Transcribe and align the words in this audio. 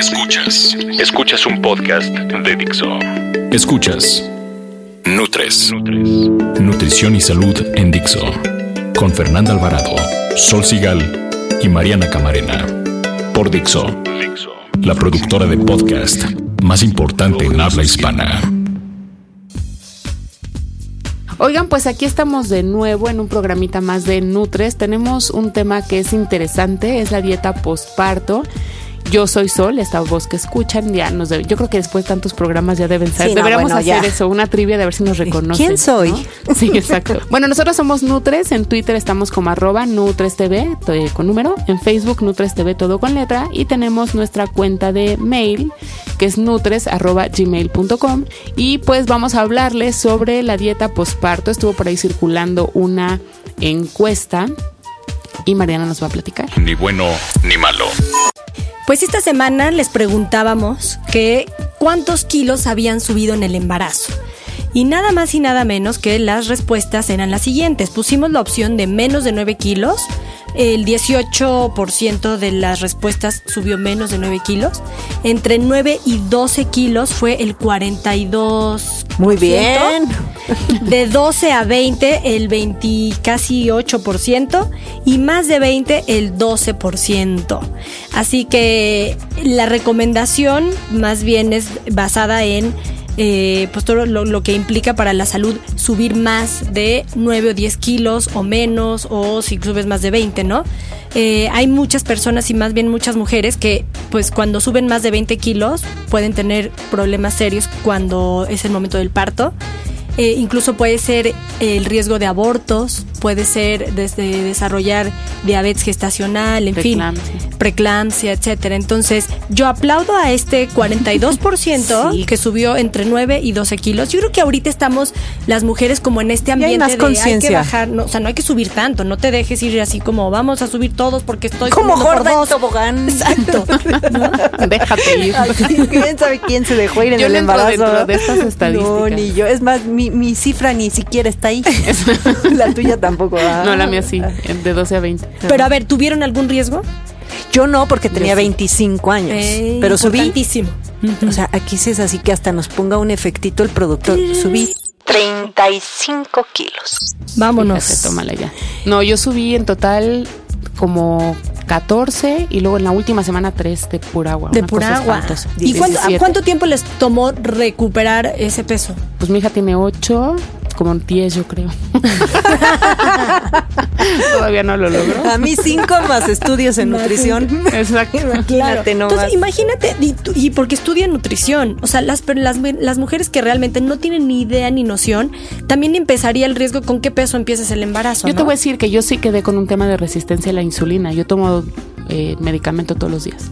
Escuchas, 0.00 0.74
escuchas 0.98 1.44
un 1.44 1.60
podcast 1.60 2.08
de 2.08 2.56
Dixo. 2.56 2.86
Escuchas 3.52 4.26
Nutres, 5.04 5.70
Nutrición 6.58 7.16
y 7.16 7.20
Salud 7.20 7.54
en 7.74 7.90
Dixo. 7.90 8.20
Con 8.98 9.12
Fernanda 9.12 9.52
Alvarado, 9.52 9.94
Sol 10.36 10.64
Sigal 10.64 11.28
y 11.62 11.68
Mariana 11.68 12.08
Camarena. 12.08 12.64
Por 13.34 13.50
Dixo, 13.50 13.94
la 14.80 14.94
productora 14.94 15.44
de 15.44 15.58
podcast 15.58 16.24
más 16.62 16.82
importante 16.82 17.44
en 17.44 17.60
habla 17.60 17.82
hispana. 17.82 18.40
Oigan, 21.36 21.68
pues 21.68 21.86
aquí 21.86 22.06
estamos 22.06 22.48
de 22.48 22.62
nuevo 22.62 23.10
en 23.10 23.20
un 23.20 23.28
programita 23.28 23.82
más 23.82 24.06
de 24.06 24.22
Nutres. 24.22 24.76
Tenemos 24.76 25.30
un 25.30 25.52
tema 25.52 25.86
que 25.86 25.98
es 25.98 26.14
interesante, 26.14 27.00
es 27.00 27.10
la 27.10 27.20
dieta 27.20 27.54
postparto. 27.54 28.42
Yo 29.10 29.26
soy 29.26 29.48
Sol, 29.48 29.80
esta 29.80 30.00
voz 30.00 30.28
que 30.28 30.36
escuchan, 30.36 30.94
ya 30.94 31.10
nos 31.10 31.30
debe- 31.30 31.44
yo 31.44 31.56
creo 31.56 31.68
que 31.68 31.78
después 31.78 32.04
de 32.04 32.08
tantos 32.08 32.32
programas 32.32 32.78
ya 32.78 32.86
deben 32.86 33.08
ser. 33.12 33.28
Sí, 33.28 33.34
no, 33.34 33.36
Deberíamos 33.36 33.64
bueno, 33.72 33.76
hacer 33.80 34.02
ya. 34.02 34.08
eso, 34.08 34.28
una 34.28 34.46
trivia 34.46 34.78
de 34.78 34.84
ver 34.84 34.94
si 34.94 35.02
nos 35.02 35.18
reconocen. 35.18 35.66
¿Quién 35.66 35.78
soy? 35.78 36.10
¿no? 36.12 36.54
Sí, 36.54 36.70
exacto. 36.74 37.18
bueno, 37.30 37.48
nosotros 37.48 37.74
somos 37.76 38.04
Nutres, 38.04 38.52
en 38.52 38.66
Twitter 38.66 38.94
estamos 38.94 39.32
como 39.32 39.50
arroba 39.50 39.84
NutresTV 39.86 40.76
eh, 40.88 41.10
con 41.12 41.26
número, 41.26 41.56
en 41.66 41.80
Facebook 41.80 42.22
NutresTV 42.22 42.76
todo 42.76 43.00
con 43.00 43.14
letra 43.14 43.48
y 43.52 43.64
tenemos 43.64 44.14
nuestra 44.14 44.46
cuenta 44.46 44.92
de 44.92 45.16
mail 45.16 45.72
que 46.18 46.26
es 46.26 46.38
nutres 46.38 46.86
arroba 46.86 47.26
gmail.com 47.28 48.24
y 48.54 48.78
pues 48.78 49.06
vamos 49.06 49.34
a 49.34 49.40
hablarles 49.40 49.96
sobre 49.96 50.42
la 50.44 50.56
dieta 50.56 50.88
posparto. 50.94 51.50
Estuvo 51.50 51.72
por 51.72 51.88
ahí 51.88 51.96
circulando 51.96 52.70
una 52.74 53.20
encuesta 53.60 54.46
y 55.46 55.54
Mariana 55.54 55.86
nos 55.86 56.02
va 56.02 56.06
a 56.06 56.10
platicar. 56.10 56.48
Ni 56.58 56.74
bueno 56.74 57.06
ni 57.42 57.56
malo. 57.56 57.86
Pues 58.90 59.04
esta 59.04 59.20
semana 59.20 59.70
les 59.70 59.88
preguntábamos 59.88 60.98
que 61.12 61.46
cuántos 61.78 62.24
kilos 62.24 62.66
habían 62.66 62.98
subido 63.00 63.34
en 63.34 63.44
el 63.44 63.54
embarazo. 63.54 64.12
Y 64.72 64.82
nada 64.82 65.12
más 65.12 65.32
y 65.32 65.38
nada 65.38 65.64
menos 65.64 66.00
que 66.00 66.18
las 66.18 66.48
respuestas 66.48 67.08
eran 67.08 67.30
las 67.30 67.42
siguientes. 67.42 67.88
Pusimos 67.90 68.32
la 68.32 68.40
opción 68.40 68.76
de 68.76 68.88
menos 68.88 69.22
de 69.22 69.30
9 69.30 69.54
kilos. 69.54 70.02
El 70.54 70.84
18% 70.84 72.36
de 72.36 72.52
las 72.52 72.80
respuestas 72.80 73.42
subió 73.46 73.78
menos 73.78 74.10
de 74.10 74.18
9 74.18 74.40
kilos. 74.44 74.82
Entre 75.24 75.58
9 75.58 76.00
y 76.04 76.18
12 76.28 76.64
kilos 76.66 77.12
fue 77.12 77.42
el 77.42 77.56
42%. 77.56 79.06
Muy 79.18 79.36
bien. 79.36 80.08
De 80.82 81.06
12 81.06 81.52
a 81.52 81.64
20, 81.64 82.36
el 82.36 82.48
20, 82.48 83.20
casi 83.22 83.66
8%. 83.66 84.70
Y 85.04 85.18
más 85.18 85.46
de 85.46 85.58
20, 85.58 86.04
el 86.06 86.36
12%. 86.36 87.60
Así 88.14 88.44
que 88.46 89.16
la 89.42 89.66
recomendación 89.66 90.70
más 90.90 91.22
bien 91.22 91.52
es 91.52 91.68
basada 91.92 92.44
en 92.44 92.74
eh, 93.16 93.68
pues 93.72 93.84
todo 93.84 94.06
lo, 94.06 94.42
que 94.42 94.52
implica 94.52 94.94
para 94.94 95.12
la 95.12 95.26
salud 95.26 95.56
subir 95.76 96.16
más 96.16 96.72
de 96.72 97.04
9 97.14 97.50
o 97.50 97.54
10 97.54 97.76
kilos 97.76 98.30
o 98.34 98.42
menos, 98.42 99.06
o 99.10 99.42
si 99.42 99.58
subes 99.58 99.86
más 99.86 100.02
de 100.02 100.10
20, 100.10 100.44
¿no? 100.44 100.64
Eh, 101.14 101.48
hay 101.52 101.66
muchas 101.66 102.04
personas 102.04 102.50
y 102.50 102.54
más 102.54 102.72
bien 102.72 102.88
muchas 102.88 103.16
mujeres 103.16 103.56
que 103.56 103.84
pues 104.10 104.30
cuando 104.30 104.60
suben 104.60 104.86
más 104.86 105.02
de 105.02 105.10
20 105.10 105.38
kilos 105.38 105.82
pueden 106.08 106.34
tener 106.34 106.70
problemas 106.90 107.34
serios 107.34 107.68
cuando 107.82 108.46
es 108.48 108.64
el 108.64 108.70
momento 108.70 108.98
del 108.98 109.10
parto. 109.10 109.52
Eh, 110.20 110.34
incluso 110.36 110.74
puede 110.74 110.98
ser 110.98 111.32
el 111.60 111.86
riesgo 111.86 112.18
de 112.18 112.26
abortos, 112.26 113.06
puede 113.20 113.46
ser 113.46 113.94
desde 113.94 114.42
desarrollar 114.44 115.10
diabetes 115.46 115.82
gestacional, 115.82 116.68
en 116.68 116.74
fin, 116.74 117.00
preeclampsia, 117.56 118.32
etcétera. 118.32 118.76
Entonces, 118.76 119.24
yo 119.48 119.66
aplaudo 119.66 120.14
a 120.14 120.30
este 120.30 120.68
42% 120.68 122.10
Sí. 122.12 122.24
que 122.26 122.36
subió 122.36 122.76
entre 122.76 123.06
9 123.06 123.40
y 123.42 123.52
12 123.52 123.78
kilos. 123.78 124.10
Yo 124.10 124.18
creo 124.20 124.32
que 124.32 124.40
ahorita 124.42 124.68
estamos 124.68 125.14
las 125.46 125.64
mujeres 125.64 126.00
como 126.00 126.20
en 126.20 126.30
este 126.30 126.50
hay 126.50 126.54
ambiente 126.54 126.78
más 126.78 126.88
de 126.88 126.92
hay 126.92 126.98
que 126.98 127.04
conciencia. 127.04 127.58
bajar, 127.58 127.88
no, 127.88 128.04
o 128.04 128.08
sea, 128.08 128.20
no 128.20 128.28
hay 128.28 128.34
que 128.34 128.42
subir 128.42 128.68
tanto, 128.68 129.04
no 129.04 129.16
te 129.16 129.30
dejes 129.30 129.62
ir 129.62 129.80
así 129.80 130.00
como 130.00 130.30
vamos 130.30 130.60
a 130.60 130.66
subir 130.66 130.94
todos 130.94 131.22
porque 131.22 131.46
estoy 131.46 131.70
Como 131.70 131.96
gorda 131.96 132.30
en 132.32 132.36
dos". 132.36 132.48
tobogán. 132.50 133.08
Exacto. 133.08 133.64
Déjate 134.68 135.18
ir. 135.18 135.34
Ay, 135.36 135.50
¿Quién 135.88 136.18
sabe 136.18 136.40
quién 136.46 136.66
se 136.66 136.74
dejó 136.76 137.02
ir 137.04 137.14
en 137.14 137.20
Yo 137.20 137.26
el 137.26 137.36
embarazo? 137.36 137.68
dentro 137.70 138.04
de 138.06 138.14
estas 138.14 138.38
estadísticas. 138.40 138.90
No, 138.90 139.08
ni 139.08 139.32
yo. 139.32 139.46
Es 139.46 139.62
más, 139.62 139.84
mi, 139.84 140.09
mi 140.10 140.34
cifra 140.34 140.72
ni 140.72 140.90
siquiera 140.90 141.28
está 141.28 141.48
ahí. 141.48 141.62
La 142.52 142.72
tuya 142.74 142.96
tampoco. 142.96 143.38
ah. 143.40 143.62
No, 143.64 143.76
la 143.76 143.86
mía 143.86 144.02
sí, 144.02 144.20
de 144.20 144.72
12 144.72 144.96
a 144.96 145.00
20. 145.00 145.28
Pero 145.48 145.64
a 145.64 145.68
ver, 145.68 145.84
¿tuvieron 145.84 146.22
algún 146.22 146.48
riesgo? 146.48 146.82
Yo 147.52 147.66
no, 147.66 147.86
porque 147.86 148.08
tenía 148.08 148.34
sí. 148.34 148.42
25 148.42 149.10
años. 149.12 149.30
Eh, 149.32 149.78
pero 149.80 149.96
subí. 149.96 150.18
importantísimo. 150.18 150.68
O 151.26 151.32
sea, 151.32 151.48
aquí 151.52 151.76
sí 151.76 151.90
es 151.90 152.00
así 152.00 152.18
que 152.18 152.32
hasta 152.32 152.52
nos 152.52 152.68
ponga 152.68 152.98
un 152.98 153.10
efectito 153.10 153.62
el 153.62 153.70
productor. 153.70 154.18
Subí 154.34 154.74
35 155.04 156.46
kilos. 156.52 157.16
Vámonos. 157.36 157.84
Fíjate, 157.84 158.08
tómala 158.08 158.34
ya. 158.34 158.52
No, 158.84 159.02
yo 159.02 159.16
subí 159.16 159.54
en 159.54 159.64
total 159.64 160.28
como 160.76 161.36
14 161.70 162.48
y 162.50 162.58
luego 162.62 162.78
en 162.78 162.82
la 162.82 162.90
última 162.90 163.22
semana 163.22 163.52
3 163.52 163.90
de 163.90 164.00
pura 164.00 164.32
agua. 164.32 164.50
De 164.50 164.64
pura 164.64 164.96
agua. 164.96 165.22
¿Y 165.56 165.74
cuánto, 165.74 166.00
a 166.00 166.08
17. 166.08 166.18
cuánto 166.18 166.42
tiempo 166.42 166.66
les 166.66 166.82
tomó 166.82 167.30
recuperar 167.30 168.34
ese 168.36 168.64
peso? 168.64 168.92
Pues 169.18 169.30
mi 169.30 169.38
hija 169.38 169.50
tiene 169.50 169.76
8, 169.76 170.34
como 170.80 170.94
10 170.94 171.34
yo 171.34 171.44
creo. 171.46 171.68
Todavía 174.32 174.62
no 174.62 174.78
lo 174.78 174.88
logró. 174.88 175.30
A 175.30 175.36
mí 175.36 175.54
cinco 175.54 175.94
más 176.08 176.26
estudios 176.26 176.78
en 176.78 176.88
nutrición. 176.88 177.66
Exacto. 177.74 178.16
Imagínate 178.32 178.94
nomás. 178.94 179.30
Entonces, 179.30 179.34
imagínate, 179.34 179.94
y, 180.34 180.48
porque 180.52 180.74
estudian 180.74 181.12
nutrición, 181.12 181.76
o 181.82 181.86
sea, 181.86 182.00
las, 182.00 182.22
pero 182.22 182.40
las, 182.40 182.56
las 182.56 182.96
mujeres 182.96 183.28
que 183.28 183.42
realmente 183.42 183.82
no 183.82 183.98
tienen 183.98 184.26
ni 184.26 184.40
idea 184.40 184.70
ni 184.70 184.82
noción, 184.82 185.32
también 185.66 185.94
empezaría 185.96 186.46
el 186.46 186.56
riesgo 186.56 186.80
con 186.80 187.02
qué 187.02 187.10
peso 187.10 187.36
empiezas 187.36 187.70
el 187.72 187.82
embarazo. 187.82 188.26
Yo 188.26 188.32
te 188.32 188.38
¿no? 188.38 188.46
voy 188.46 188.52
a 188.52 188.56
decir 188.56 188.78
que 188.78 188.88
yo 188.88 189.02
sí 189.02 189.18
quedé 189.18 189.42
con 189.42 189.58
un 189.58 189.66
tema 189.66 189.86
de 189.86 189.98
resistencia 189.98 190.48
a 190.48 190.54
la 190.54 190.62
insulina. 190.62 191.12
Yo 191.12 191.26
tomo 191.26 191.62
eh, 192.08 192.36
medicamento 192.40 192.94
todos 192.94 193.12
los 193.12 193.24
días. 193.24 193.50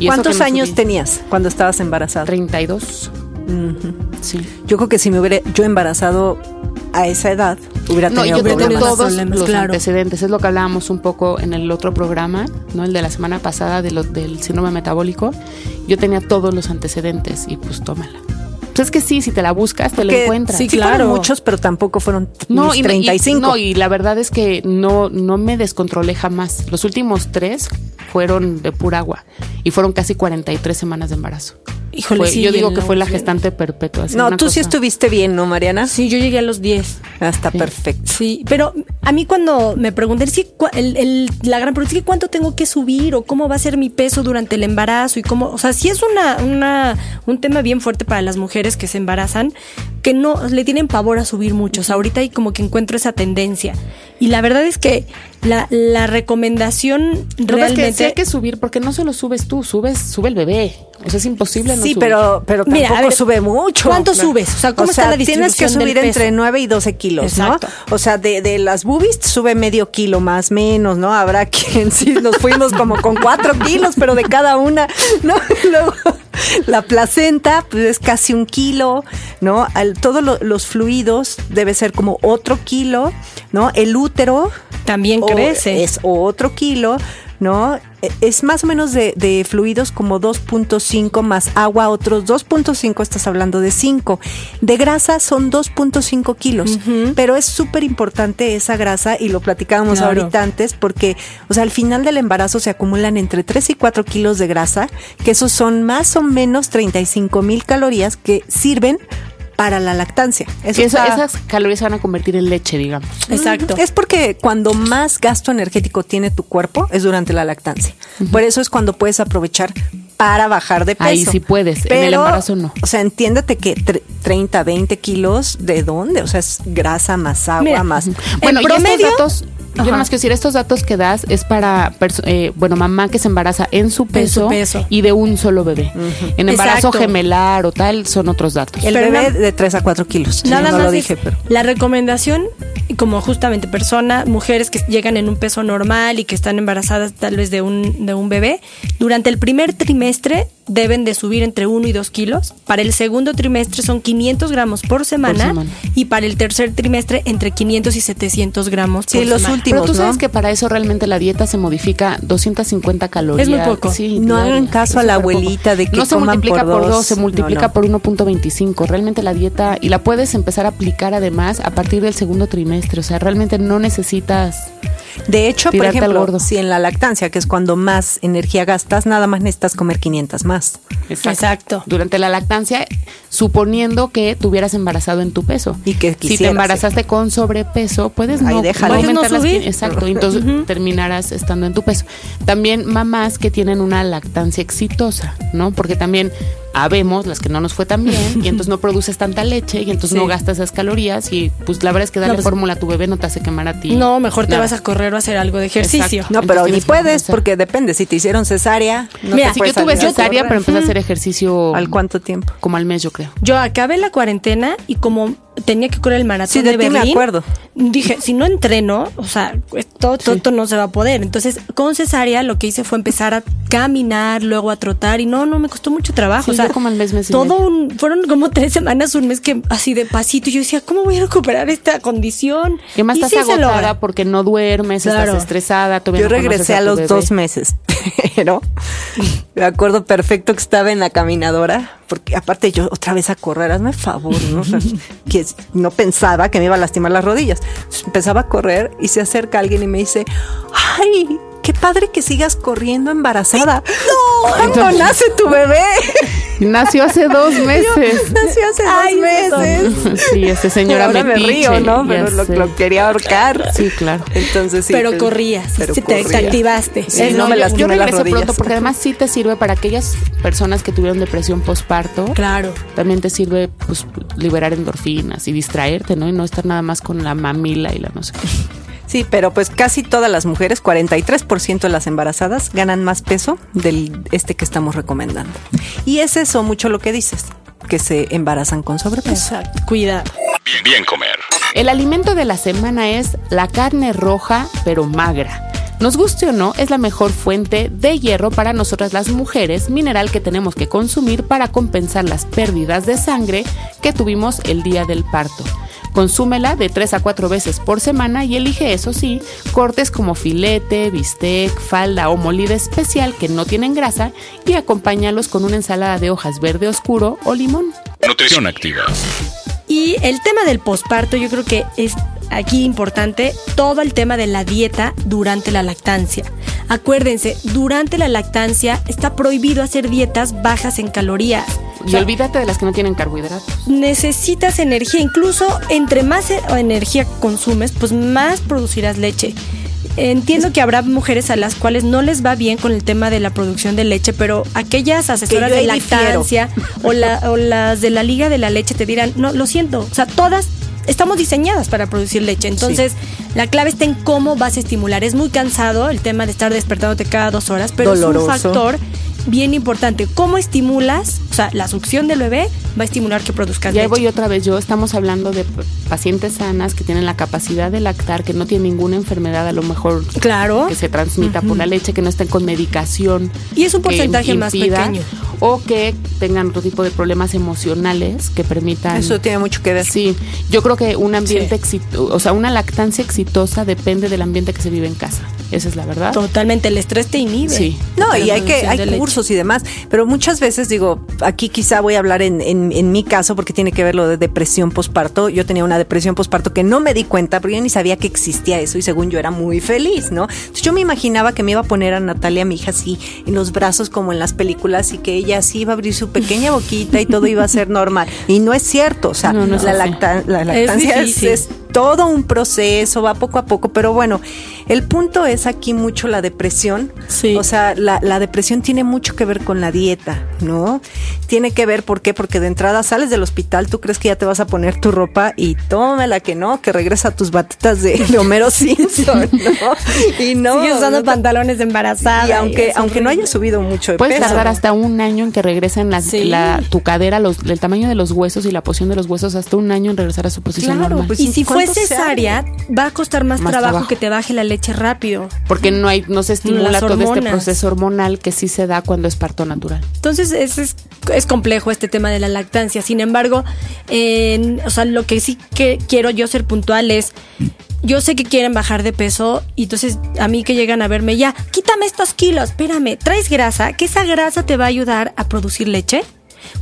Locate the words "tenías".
0.76-1.20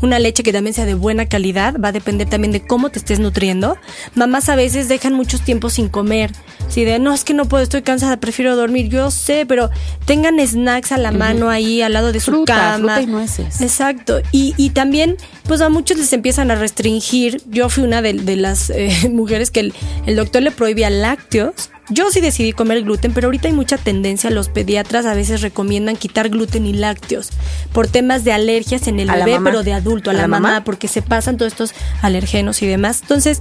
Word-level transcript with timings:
Una 0.02 0.18
leche 0.18 0.42
que 0.42 0.52
también 0.52 0.74
sea 0.74 0.84
de 0.84 0.94
buena 0.94 1.26
calidad, 1.26 1.76
va 1.82 1.88
a 1.88 1.92
depender 1.92 2.28
también 2.28 2.52
de 2.52 2.60
cómo 2.66 2.90
te 2.90 2.98
estés 2.98 3.20
nutriendo. 3.20 3.76
Mamás 4.14 4.48
a 4.48 4.56
veces 4.56 4.88
dejan 4.88 5.14
muchos 5.14 5.42
tiempos 5.42 5.74
sin 5.74 5.88
comer. 5.88 6.32
Si 6.68 6.84
de 6.84 6.98
no, 6.98 7.12
es 7.14 7.24
que 7.24 7.34
no 7.34 7.44
puedo, 7.46 7.62
estoy 7.62 7.82
cansada, 7.82 8.16
prefiero 8.18 8.56
dormir. 8.56 8.88
Yo 8.88 9.10
sé, 9.10 9.46
pero 9.46 9.70
tengan 10.04 10.44
snacks 10.44 10.92
a 10.92 10.98
la 10.98 11.12
mano 11.12 11.48
ahí, 11.48 11.80
al 11.82 11.92
lado 11.92 12.12
de 12.12 12.20
su 12.20 12.32
Fruta, 12.32 12.54
cama. 12.54 12.78
fruta 12.78 13.02
y 13.02 13.06
nueces. 13.06 13.60
Exacto. 13.60 14.20
Y, 14.32 14.54
y 14.56 14.70
también, 14.70 15.16
pues 15.44 15.60
a 15.60 15.68
muchos 15.68 15.96
les 15.98 16.12
empiezan 16.12 16.50
a 16.50 16.56
restringir. 16.56 17.40
Yo 17.48 17.68
fui 17.68 17.84
una 17.84 18.02
de, 18.02 18.14
de 18.14 18.36
las 18.36 18.70
eh, 18.70 18.90
mujeres 19.10 19.50
que 19.50 19.60
el, 19.60 19.74
el 20.06 20.16
doctor 20.16 20.42
le 20.42 20.50
prohibía 20.50 20.90
lácteos. 20.90 21.70
Yo 21.88 22.10
sí 22.10 22.20
decidí 22.20 22.52
comer 22.52 22.82
gluten, 22.82 23.12
pero 23.12 23.28
ahorita 23.28 23.48
hay 23.48 23.54
mucha 23.54 23.78
tendencia. 23.78 24.30
Los 24.30 24.48
pediatras 24.48 25.06
a 25.06 25.14
veces 25.14 25.40
recomiendan 25.40 25.96
quitar 25.96 26.28
gluten 26.28 26.66
y 26.66 26.72
lácteos 26.72 27.30
por 27.72 27.86
temas 27.86 28.24
de 28.24 28.32
alergias 28.32 28.88
en 28.88 28.98
el 28.98 29.10
¿A 29.10 29.16
la 29.16 29.24
bebé, 29.24 29.40
pero 29.44 29.62
de 29.62 29.72
adulto, 29.72 30.10
a, 30.10 30.12
¿A 30.12 30.16
la, 30.16 30.22
la 30.22 30.28
mamá, 30.28 30.48
mamá? 30.48 30.64
porque 30.64 30.88
se 30.88 31.02
pasan 31.02 31.36
todos 31.36 31.52
estos 31.52 31.74
alergenos 32.02 32.60
y 32.62 32.66
demás. 32.66 33.00
Entonces, 33.02 33.40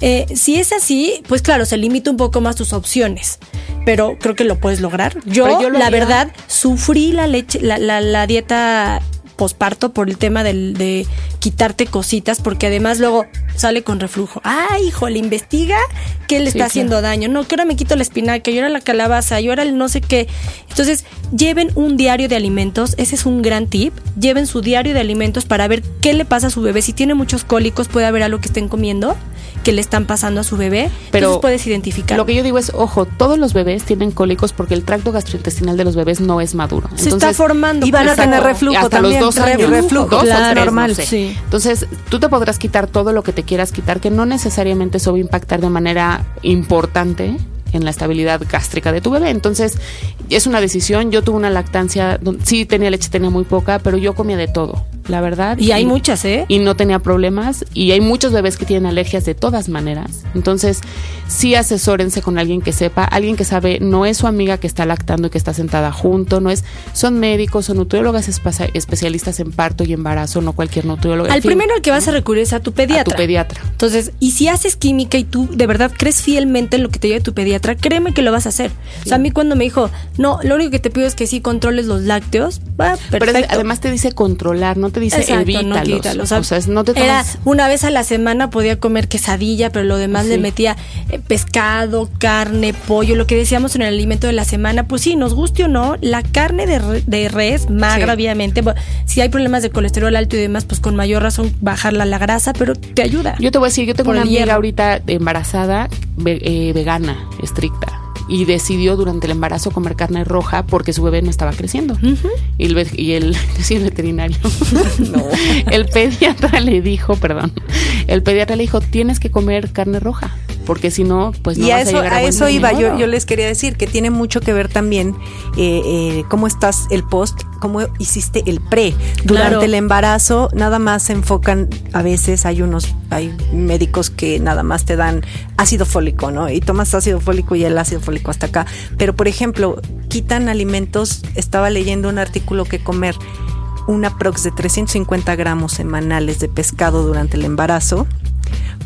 eh, 0.00 0.26
si 0.34 0.56
es 0.56 0.72
así, 0.72 1.22
pues 1.28 1.42
claro, 1.42 1.64
se 1.64 1.76
limita 1.76 2.10
un 2.10 2.16
poco 2.16 2.40
más 2.40 2.56
tus 2.56 2.72
opciones, 2.72 3.38
pero 3.84 4.18
creo 4.18 4.34
que 4.34 4.44
lo 4.44 4.58
puedes 4.58 4.80
lograr. 4.80 5.16
Yo, 5.24 5.60
yo 5.60 5.70
lo 5.70 5.78
la 5.78 5.90
verdad, 5.90 6.30
sufrí 6.46 7.12
la 7.12 7.26
leche, 7.26 7.60
la, 7.60 7.78
la, 7.78 8.00
la 8.00 8.26
dieta 8.26 9.00
posparto 9.38 9.92
por 9.94 10.10
el 10.10 10.18
tema 10.18 10.42
del, 10.42 10.74
de 10.74 11.06
quitarte 11.38 11.86
cositas, 11.86 12.42
porque 12.42 12.66
además 12.66 12.98
luego 12.98 13.24
sale 13.56 13.82
con 13.82 14.00
reflujo. 14.00 14.42
Ay, 14.44 14.88
híjole, 14.88 15.18
investiga 15.18 15.78
qué 16.26 16.40
le 16.40 16.50
Sí, 16.50 16.58
está 16.58 16.66
haciendo 16.66 17.00
daño. 17.00 17.28
No, 17.28 17.46
que 17.46 17.54
ahora 17.54 17.64
me 17.64 17.76
quito 17.76 17.96
la 17.96 18.02
espinaca, 18.02 18.50
yo 18.50 18.58
era 18.58 18.68
la 18.68 18.80
calabaza, 18.80 19.40
yo 19.40 19.52
era 19.52 19.62
el 19.62 19.78
no 19.78 19.88
sé 19.88 20.02
qué. 20.02 20.26
Entonces, 20.68 21.04
lleven 21.34 21.70
un 21.76 21.96
diario 21.96 22.28
de 22.28 22.36
alimentos, 22.36 22.94
ese 22.98 23.14
es 23.14 23.24
un 23.24 23.40
gran 23.40 23.68
tip. 23.68 23.94
Lleven 24.20 24.46
su 24.46 24.60
diario 24.60 24.92
de 24.92 25.00
alimentos 25.00 25.46
para 25.46 25.68
ver 25.68 25.82
qué 26.02 26.12
le 26.12 26.24
pasa 26.24 26.48
a 26.48 26.50
su 26.50 26.60
bebé. 26.60 26.82
Si 26.82 26.92
tiene 26.92 27.14
muchos 27.14 27.44
cólicos, 27.44 27.88
puede 27.88 28.06
haber 28.06 28.24
algo 28.24 28.40
que 28.40 28.48
estén 28.48 28.68
comiendo 28.68 29.16
que 29.64 29.72
le 29.72 29.80
están 29.80 30.06
pasando 30.06 30.40
a 30.40 30.44
su 30.44 30.56
bebé. 30.56 30.90
Pero 31.10 31.26
Entonces 31.26 31.40
puedes 31.42 31.66
identificar. 31.66 32.16
Lo 32.16 32.26
que 32.26 32.34
yo 32.34 32.42
digo 32.42 32.58
es, 32.58 32.72
ojo, 32.74 33.04
todos 33.04 33.38
los 33.38 33.52
bebés 33.52 33.84
tienen 33.84 34.10
cólicos 34.10 34.52
porque 34.52 34.74
el 34.74 34.84
tracto 34.84 35.12
gastrointestinal 35.12 35.76
de 35.76 35.84
los 35.84 35.96
bebés 35.96 36.20
no 36.20 36.40
es 36.40 36.54
maduro. 36.54 36.88
se 36.96 37.10
está 37.10 37.32
formando. 37.32 37.86
y 37.86 37.90
van 37.90 38.08
a 38.08 38.14
claro. 38.14 38.30
tener 38.30 38.42
reflujo 38.44 38.78
hasta 38.78 38.90
también. 38.90 39.20
los 39.20 39.34
dos 39.34 39.44
años. 39.44 39.70
Reflujo, 39.70 40.08
dos 40.08 40.22
o 40.22 40.26
claro, 40.26 40.52
tres, 40.52 40.64
normal. 40.64 40.90
no 40.90 40.94
sé. 40.94 41.06
sí. 41.06 41.36
Entonces, 41.44 41.86
tú 42.08 42.20
te 42.20 42.28
podrás 42.28 42.58
quitar 42.58 42.86
todo 42.86 43.12
lo 43.12 43.22
que 43.22 43.32
te 43.32 43.42
quieras 43.42 43.72
quitar, 43.72 44.00
que 44.00 44.10
no 44.10 44.26
necesariamente 44.26 44.98
eso 44.98 45.12
va 45.12 45.18
a 45.18 45.20
impactar 45.20 45.60
de 45.60 45.68
manera 45.68 46.24
importante 46.42 47.36
en 47.72 47.84
la 47.84 47.90
estabilidad 47.90 48.40
gástrica 48.50 48.92
de 48.92 49.00
tu 49.00 49.10
bebé. 49.10 49.30
Entonces, 49.30 49.78
es 50.30 50.46
una 50.46 50.60
decisión. 50.60 51.10
Yo 51.10 51.22
tuve 51.22 51.36
una 51.36 51.50
lactancia, 51.50 52.18
sí 52.44 52.64
tenía 52.66 52.90
leche, 52.90 53.08
tenía 53.10 53.30
muy 53.30 53.44
poca, 53.44 53.78
pero 53.78 53.96
yo 53.96 54.14
comía 54.14 54.36
de 54.36 54.48
todo, 54.48 54.84
la 55.08 55.20
verdad. 55.20 55.58
Y 55.58 55.72
hay 55.72 55.84
muchas, 55.84 56.24
¿eh? 56.24 56.44
Y 56.48 56.58
no 56.58 56.76
tenía 56.76 56.98
problemas. 56.98 57.64
Y 57.74 57.92
hay 57.92 58.00
muchos 58.00 58.32
bebés 58.32 58.56
que 58.56 58.66
tienen 58.66 58.86
alergias 58.86 59.24
de 59.24 59.34
todas 59.34 59.68
maneras. 59.68 60.24
Entonces, 60.34 60.80
sí 61.28 61.54
asesórense 61.54 62.22
con 62.22 62.38
alguien 62.38 62.60
que 62.62 62.72
sepa, 62.72 63.04
alguien 63.04 63.36
que 63.36 63.44
sabe, 63.44 63.78
no 63.80 64.06
es 64.06 64.16
su 64.18 64.26
amiga 64.26 64.58
que 64.58 64.66
está 64.66 64.86
lactando 64.86 65.28
y 65.28 65.30
que 65.30 65.38
está 65.38 65.52
sentada 65.54 65.92
junto, 65.92 66.40
no 66.40 66.50
es, 66.50 66.64
son 66.92 67.18
médicos, 67.18 67.66
son 67.66 67.76
nutriólogas 67.78 68.28
espe- 68.28 68.70
especialistas 68.74 69.40
en 69.40 69.52
parto 69.52 69.84
y 69.84 69.92
embarazo, 69.92 70.40
no 70.40 70.52
cualquier 70.52 70.84
nutriólogo. 70.86 71.26
en 71.26 71.32
Al 71.32 71.42
fin, 71.42 71.50
primero 71.50 71.74
al 71.74 71.82
que 71.82 71.90
vas 71.90 72.08
a 72.08 72.12
recurrir 72.12 72.42
es 72.44 72.52
a 72.52 72.60
tu 72.60 72.70
a 72.70 72.74
pediatra. 72.74 73.04
tu 73.04 73.16
pediatra. 73.16 73.60
Entonces, 73.70 74.12
y 74.20 74.30
si 74.32 74.48
haces 74.48 74.76
química 74.76 75.18
y 75.18 75.24
tú 75.24 75.48
de 75.52 75.66
verdad 75.66 75.90
crees 75.96 76.22
fielmente 76.22 76.76
en 76.76 76.82
lo 76.82 76.88
que 76.90 76.98
te 76.98 77.08
diga 77.08 77.20
tu 77.20 77.34
pediatra, 77.34 77.57
créeme 77.60 78.12
que 78.14 78.22
lo 78.22 78.32
vas 78.32 78.46
a 78.46 78.48
hacer. 78.50 78.70
O 79.04 79.08
sea, 79.08 79.16
a 79.16 79.18
mí 79.18 79.30
cuando 79.30 79.56
me 79.56 79.64
dijo, 79.64 79.90
no, 80.16 80.38
lo 80.42 80.54
único 80.54 80.70
que 80.70 80.78
te 80.78 80.90
pido 80.90 81.06
es 81.06 81.14
que 81.14 81.26
sí 81.26 81.40
controles 81.40 81.86
los 81.86 82.02
lácteos, 82.02 82.60
va, 82.80 82.96
Pero 83.10 83.24
perfecto. 83.26 83.54
además 83.54 83.80
te 83.80 83.90
dice 83.90 84.12
controlar, 84.12 84.76
no 84.76 84.90
te 84.90 85.00
dice 85.00 85.16
Exacto, 85.20 85.34
no 85.36 85.40
evítalos. 85.42 85.84
quítalos. 85.96 86.32
O 86.32 86.44
sea, 86.44 86.58
es- 86.58 86.68
no 86.68 86.84
te 86.84 86.92
Era 86.92 87.22
tomes- 87.22 87.38
una 87.44 87.68
vez 87.68 87.84
a 87.84 87.90
la 87.90 88.04
semana 88.04 88.50
podía 88.50 88.78
comer 88.78 89.08
quesadilla, 89.08 89.70
pero 89.70 89.84
lo 89.84 89.96
demás 89.96 90.26
le 90.26 90.38
metía 90.38 90.76
eh, 91.10 91.18
pescado, 91.18 92.08
carne, 92.18 92.74
pollo, 92.74 93.14
lo 93.16 93.26
que 93.26 93.36
decíamos 93.36 93.74
en 93.76 93.82
el 93.82 93.88
alimento 93.88 94.26
de 94.26 94.32
la 94.32 94.44
semana. 94.44 94.86
Pues 94.86 95.02
sí, 95.02 95.16
nos 95.16 95.34
guste 95.34 95.64
o 95.64 95.68
no, 95.68 95.96
la 96.00 96.22
carne 96.22 96.66
de, 96.66 96.78
re- 96.78 97.02
de 97.06 97.28
res, 97.28 97.70
magra, 97.70 98.06
Sí. 98.06 98.12
obviamente. 98.12 98.62
bueno, 98.62 98.80
si 99.06 99.20
hay 99.20 99.28
problemas 99.28 99.62
de 99.62 99.70
colesterol 99.70 100.14
alto 100.16 100.36
y 100.36 100.40
demás, 100.40 100.64
pues 100.64 100.80
con 100.80 100.94
mayor 100.96 101.22
razón 101.22 101.52
bajarla 101.60 102.04
la 102.04 102.18
grasa, 102.18 102.52
pero 102.52 102.74
te 102.74 103.02
ayuda. 103.02 103.36
Yo 103.38 103.50
te 103.50 103.58
voy 103.58 103.66
a 103.66 103.70
decir, 103.70 103.86
yo 103.86 103.94
tengo 103.94 104.10
una 104.10 104.22
amiga 104.22 104.38
hierro. 104.40 104.52
ahorita 104.54 105.00
embarazada, 105.06 105.88
ve- 106.18 106.40
eh, 106.42 106.72
vegana, 106.72 107.28
estricta, 107.42 108.00
y 108.28 108.44
decidió 108.44 108.94
durante 108.96 109.26
el 109.26 109.32
embarazo 109.32 109.70
comer 109.70 109.96
carne 109.96 110.22
roja 110.24 110.62
porque 110.66 110.92
su 110.92 111.02
bebé 111.02 111.22
no 111.22 111.30
estaba 111.30 111.52
creciendo. 111.52 111.96
Y 112.58 112.66
el, 112.66 112.86
y 112.94 113.12
el, 113.12 113.34
sí, 113.62 113.76
el 113.76 113.84
veterinario, 113.84 114.36
el 115.70 115.86
pediatra 115.86 116.60
le 116.60 116.80
dijo, 116.82 117.16
perdón, 117.16 117.52
el 118.06 118.22
pediatra 118.22 118.56
le 118.56 118.62
dijo, 118.62 118.80
tienes 118.80 119.18
que 119.20 119.30
comer 119.30 119.72
carne 119.72 120.00
roja, 120.00 120.36
porque 120.68 120.90
si 120.90 121.02
no, 121.02 121.32
pues 121.40 121.56
no 121.56 121.66
y 121.66 121.70
a 121.70 121.76
vas 121.78 121.86
a 121.86 121.88
eso, 121.88 121.96
llegar 121.96 122.12
a, 122.12 122.16
a 122.16 122.20
buen 122.20 122.28
eso 122.28 122.46
iba, 122.50 122.72
yo, 122.74 122.98
yo 122.98 123.06
les 123.06 123.24
quería 123.24 123.46
decir 123.46 123.78
que 123.78 123.86
tiene 123.86 124.10
mucho 124.10 124.42
que 124.42 124.52
ver 124.52 124.68
también 124.68 125.16
eh, 125.56 125.80
eh, 125.82 126.24
cómo 126.28 126.46
estás 126.46 126.86
el 126.90 127.04
post, 127.04 127.40
cómo 127.58 127.80
hiciste 127.98 128.42
el 128.44 128.60
pre. 128.60 128.94
Durante 129.24 129.48
Claro. 129.48 129.62
el 129.62 129.72
embarazo 129.74 130.50
nada 130.52 130.78
más 130.78 131.04
se 131.04 131.14
enfocan, 131.14 131.70
a 131.94 132.02
veces 132.02 132.44
hay 132.44 132.60
unos, 132.60 132.94
hay 133.08 133.34
médicos 133.50 134.10
que 134.10 134.40
nada 134.40 134.62
más 134.62 134.84
te 134.84 134.96
dan 134.96 135.22
ácido 135.56 135.86
fólico, 135.86 136.30
¿no? 136.30 136.50
Y 136.50 136.60
tomas 136.60 136.94
ácido 136.94 137.18
fólico 137.18 137.56
y 137.56 137.64
el 137.64 137.78
ácido 137.78 138.02
fólico 138.02 138.30
hasta 138.30 138.44
acá. 138.48 138.66
Pero 138.98 139.16
por 139.16 139.26
ejemplo, 139.26 139.80
quitan 140.08 140.50
alimentos, 140.50 141.22
estaba 141.34 141.70
leyendo 141.70 142.10
un 142.10 142.18
artículo 142.18 142.66
que 142.66 142.78
comer 142.78 143.14
una 143.88 144.16
prox 144.18 144.44
de 144.44 144.52
350 144.52 145.34
gramos 145.34 145.72
semanales 145.72 146.38
de 146.38 146.48
pescado 146.48 147.02
durante 147.04 147.36
el 147.36 147.44
embarazo 147.44 148.06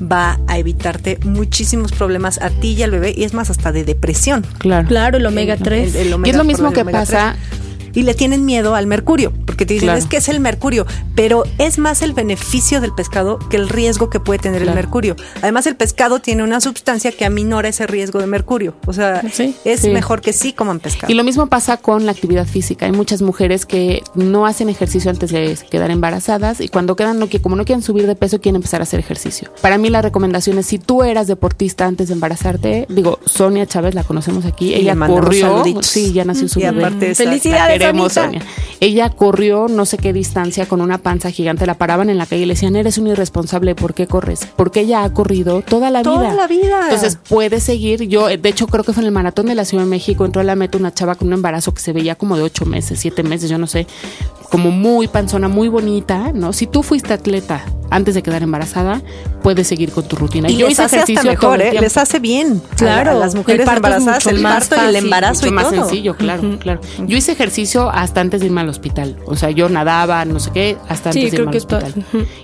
va 0.02 0.38
a 0.48 0.58
evitarte 0.58 1.18
muchísimos 1.24 1.92
problemas 1.92 2.40
a 2.40 2.50
ti 2.50 2.72
y 2.72 2.82
al 2.82 2.90
bebé 2.90 3.14
y 3.16 3.24
es 3.24 3.34
más 3.34 3.50
hasta 3.50 3.70
de 3.72 3.84
depresión. 3.84 4.44
Claro. 4.58 4.88
Claro, 4.88 5.18
el 5.18 5.26
omega 5.26 5.56
3. 5.56 5.94
El- 5.94 6.00
el 6.00 6.08
Y 6.08 6.12
omega- 6.14 6.30
es 6.30 6.36
lo 6.38 6.44
mismo 6.44 6.68
el 6.68 6.74
que 6.74 6.84
pasa 6.84 7.36
3. 7.38 7.61
Y 7.94 8.02
le 8.02 8.14
tienen 8.14 8.44
miedo 8.44 8.74
al 8.74 8.86
mercurio, 8.86 9.32
porque 9.46 9.66
te 9.66 9.74
dicen, 9.74 9.86
Claro. 9.88 9.98
es 9.98 10.06
que 10.06 10.16
es 10.18 10.28
el 10.28 10.40
mercurio, 10.40 10.86
pero 11.14 11.44
es 11.58 11.78
más 11.78 12.02
el 12.02 12.12
beneficio 12.12 12.80
del 12.80 12.92
pescado 12.94 13.38
que 13.50 13.56
el 13.56 13.68
riesgo 13.68 14.08
que 14.10 14.20
puede 14.20 14.38
tener 14.38 14.62
el 14.62 14.74
mercurio. 14.74 15.16
Además, 15.42 15.66
el 15.66 15.76
pescado 15.76 16.20
tiene 16.20 16.42
una 16.42 16.60
sustancia 16.60 17.12
que 17.12 17.24
aminora 17.24 17.68
ese 17.68 17.86
riesgo 17.86 18.18
de 18.20 18.26
mercurio. 18.26 18.74
O 18.86 18.92
sea, 18.92 19.22
Sí. 19.32 19.54
es 19.64 19.80
Sí. 19.80 19.90
mejor 19.90 20.20
que 20.20 20.32
sí 20.32 20.52
coman 20.52 20.80
pescado. 20.80 21.12
Y 21.12 21.16
lo 21.16 21.24
mismo 21.24 21.46
pasa 21.48 21.76
con 21.76 22.06
la 22.06 22.12
actividad 22.12 22.46
física. 22.46 22.86
Hay 22.86 22.92
muchas 22.92 23.22
mujeres 23.22 23.66
que 23.66 24.02
no 24.14 24.46
hacen 24.46 24.68
ejercicio 24.68 25.10
antes 25.10 25.30
de 25.30 25.58
quedar 25.70 25.90
embarazadas 25.90 26.60
y 26.60 26.68
cuando 26.68 26.96
quedan, 26.96 27.18
no, 27.18 27.28
que 27.28 27.40
como 27.40 27.56
no 27.56 27.64
quieren 27.64 27.82
subir 27.82 28.06
de 28.06 28.16
peso, 28.16 28.40
quieren 28.40 28.56
empezar 28.56 28.80
a 28.80 28.84
hacer 28.84 29.00
ejercicio. 29.00 29.52
Para 29.60 29.78
mí 29.78 29.90
la 29.90 30.02
recomendación 30.02 30.58
es, 30.58 30.66
si 30.66 30.78
tú 30.78 31.02
eras 31.02 31.26
deportista 31.26 31.86
antes 31.86 32.08
de 32.08 32.14
embarazarte, 32.14 32.86
digo, 32.88 33.18
Sonia 33.26 33.66
Chávez, 33.66 33.94
la 33.94 34.04
conocemos 34.04 34.44
aquí, 34.44 34.70
Y 34.70 34.74
ella 34.74 34.94
corrió, 34.96 35.62
sí, 35.82 36.12
ya 36.12 36.24
nació 36.24 36.48
su 36.48 36.60
Y 36.60 36.64
bebé. 36.64 36.84
aparte 36.84 37.14
Felicidades, 37.14 37.81
queremos, 37.86 38.16
Anita. 38.16 38.44
Sonia. 38.44 38.54
Ella 38.80 39.10
corrió 39.10 39.68
no 39.68 39.84
sé 39.84 39.96
qué 39.96 40.12
distancia 40.12 40.66
con 40.66 40.80
una 40.80 40.98
panza 40.98 41.30
gigante, 41.30 41.66
la 41.66 41.74
paraban 41.74 42.10
en 42.10 42.18
la 42.18 42.26
calle 42.26 42.42
y 42.42 42.46
le 42.46 42.54
decían, 42.54 42.74
eres 42.74 42.98
un 42.98 43.06
irresponsable, 43.06 43.74
¿por 43.74 43.94
qué 43.94 44.06
corres? 44.06 44.46
Porque 44.56 44.80
ella 44.80 45.04
ha 45.04 45.12
corrido 45.12 45.62
toda 45.62 45.90
la 45.90 46.02
Toda 46.02 46.22
vida. 46.22 46.34
la 46.34 46.46
vida. 46.48 46.80
Entonces 46.84 47.18
puede 47.28 47.60
seguir. 47.60 48.08
Yo, 48.08 48.26
de 48.26 48.48
hecho, 48.48 48.66
creo 48.66 48.82
que 48.82 48.92
fue 48.92 49.02
en 49.02 49.06
el 49.06 49.12
maratón 49.12 49.46
de 49.46 49.54
la 49.54 49.64
Ciudad 49.64 49.84
de 49.84 49.90
México, 49.90 50.24
entró 50.24 50.40
a 50.40 50.44
la 50.44 50.56
meta 50.56 50.78
una 50.78 50.92
chava 50.92 51.14
con 51.14 51.28
un 51.28 51.34
embarazo 51.34 51.72
que 51.74 51.80
se 51.80 51.92
veía 51.92 52.16
como 52.16 52.36
de 52.36 52.42
ocho 52.42 52.64
meses, 52.66 52.98
siete 52.98 53.22
meses, 53.22 53.48
yo 53.48 53.58
no 53.58 53.66
sé, 53.68 53.86
como 54.52 54.70
muy 54.70 55.08
panzona, 55.08 55.48
muy 55.48 55.68
bonita, 55.68 56.30
¿no? 56.34 56.52
Si 56.52 56.66
tú 56.66 56.82
fuiste 56.82 57.14
atleta 57.14 57.64
antes 57.88 58.14
de 58.14 58.22
quedar 58.22 58.42
embarazada, 58.42 59.00
puedes 59.42 59.66
seguir 59.66 59.92
con 59.92 60.06
tu 60.06 60.14
rutina. 60.14 60.50
y 60.50 60.58
yo 60.58 60.66
les 60.66 60.74
hice 60.74 60.82
hace 60.82 60.96
hasta 60.96 61.12
ejercicio 61.12 61.40
todo 61.40 61.52
mejor, 61.52 61.62
el 61.62 61.76
¿eh? 61.78 61.80
Les 61.80 61.96
hace 61.96 62.18
bien. 62.18 62.62
Claro, 62.76 63.12
A, 63.12 63.14
las 63.14 63.34
mujeres 63.34 63.66
el 63.66 63.74
embarazadas, 63.74 64.26
el 64.26 64.42
parto 64.42 64.76
y 64.76 64.88
el 64.90 64.96
embarazo 64.96 65.40
mucho 65.40 65.48
y 65.48 65.50
más 65.52 65.70
todo. 65.70 65.74
sencillo, 65.76 66.16
claro, 66.16 66.58
claro. 66.58 66.82
Yo 67.06 67.16
hice 67.16 67.32
ejercicio 67.32 67.88
hasta 67.90 68.20
antes 68.20 68.40
de 68.40 68.46
irme 68.48 68.60
al 68.60 68.68
hospital. 68.68 69.16
O 69.24 69.36
sea, 69.36 69.50
yo 69.50 69.70
nadaba, 69.70 70.26
no 70.26 70.38
sé 70.38 70.50
qué, 70.52 70.76
hasta 70.86 71.14
Sí, 71.14 71.20
antes 71.20 71.32
de 71.32 71.38
irme 71.38 71.50
al 71.50 71.56
hospital. 71.56 71.94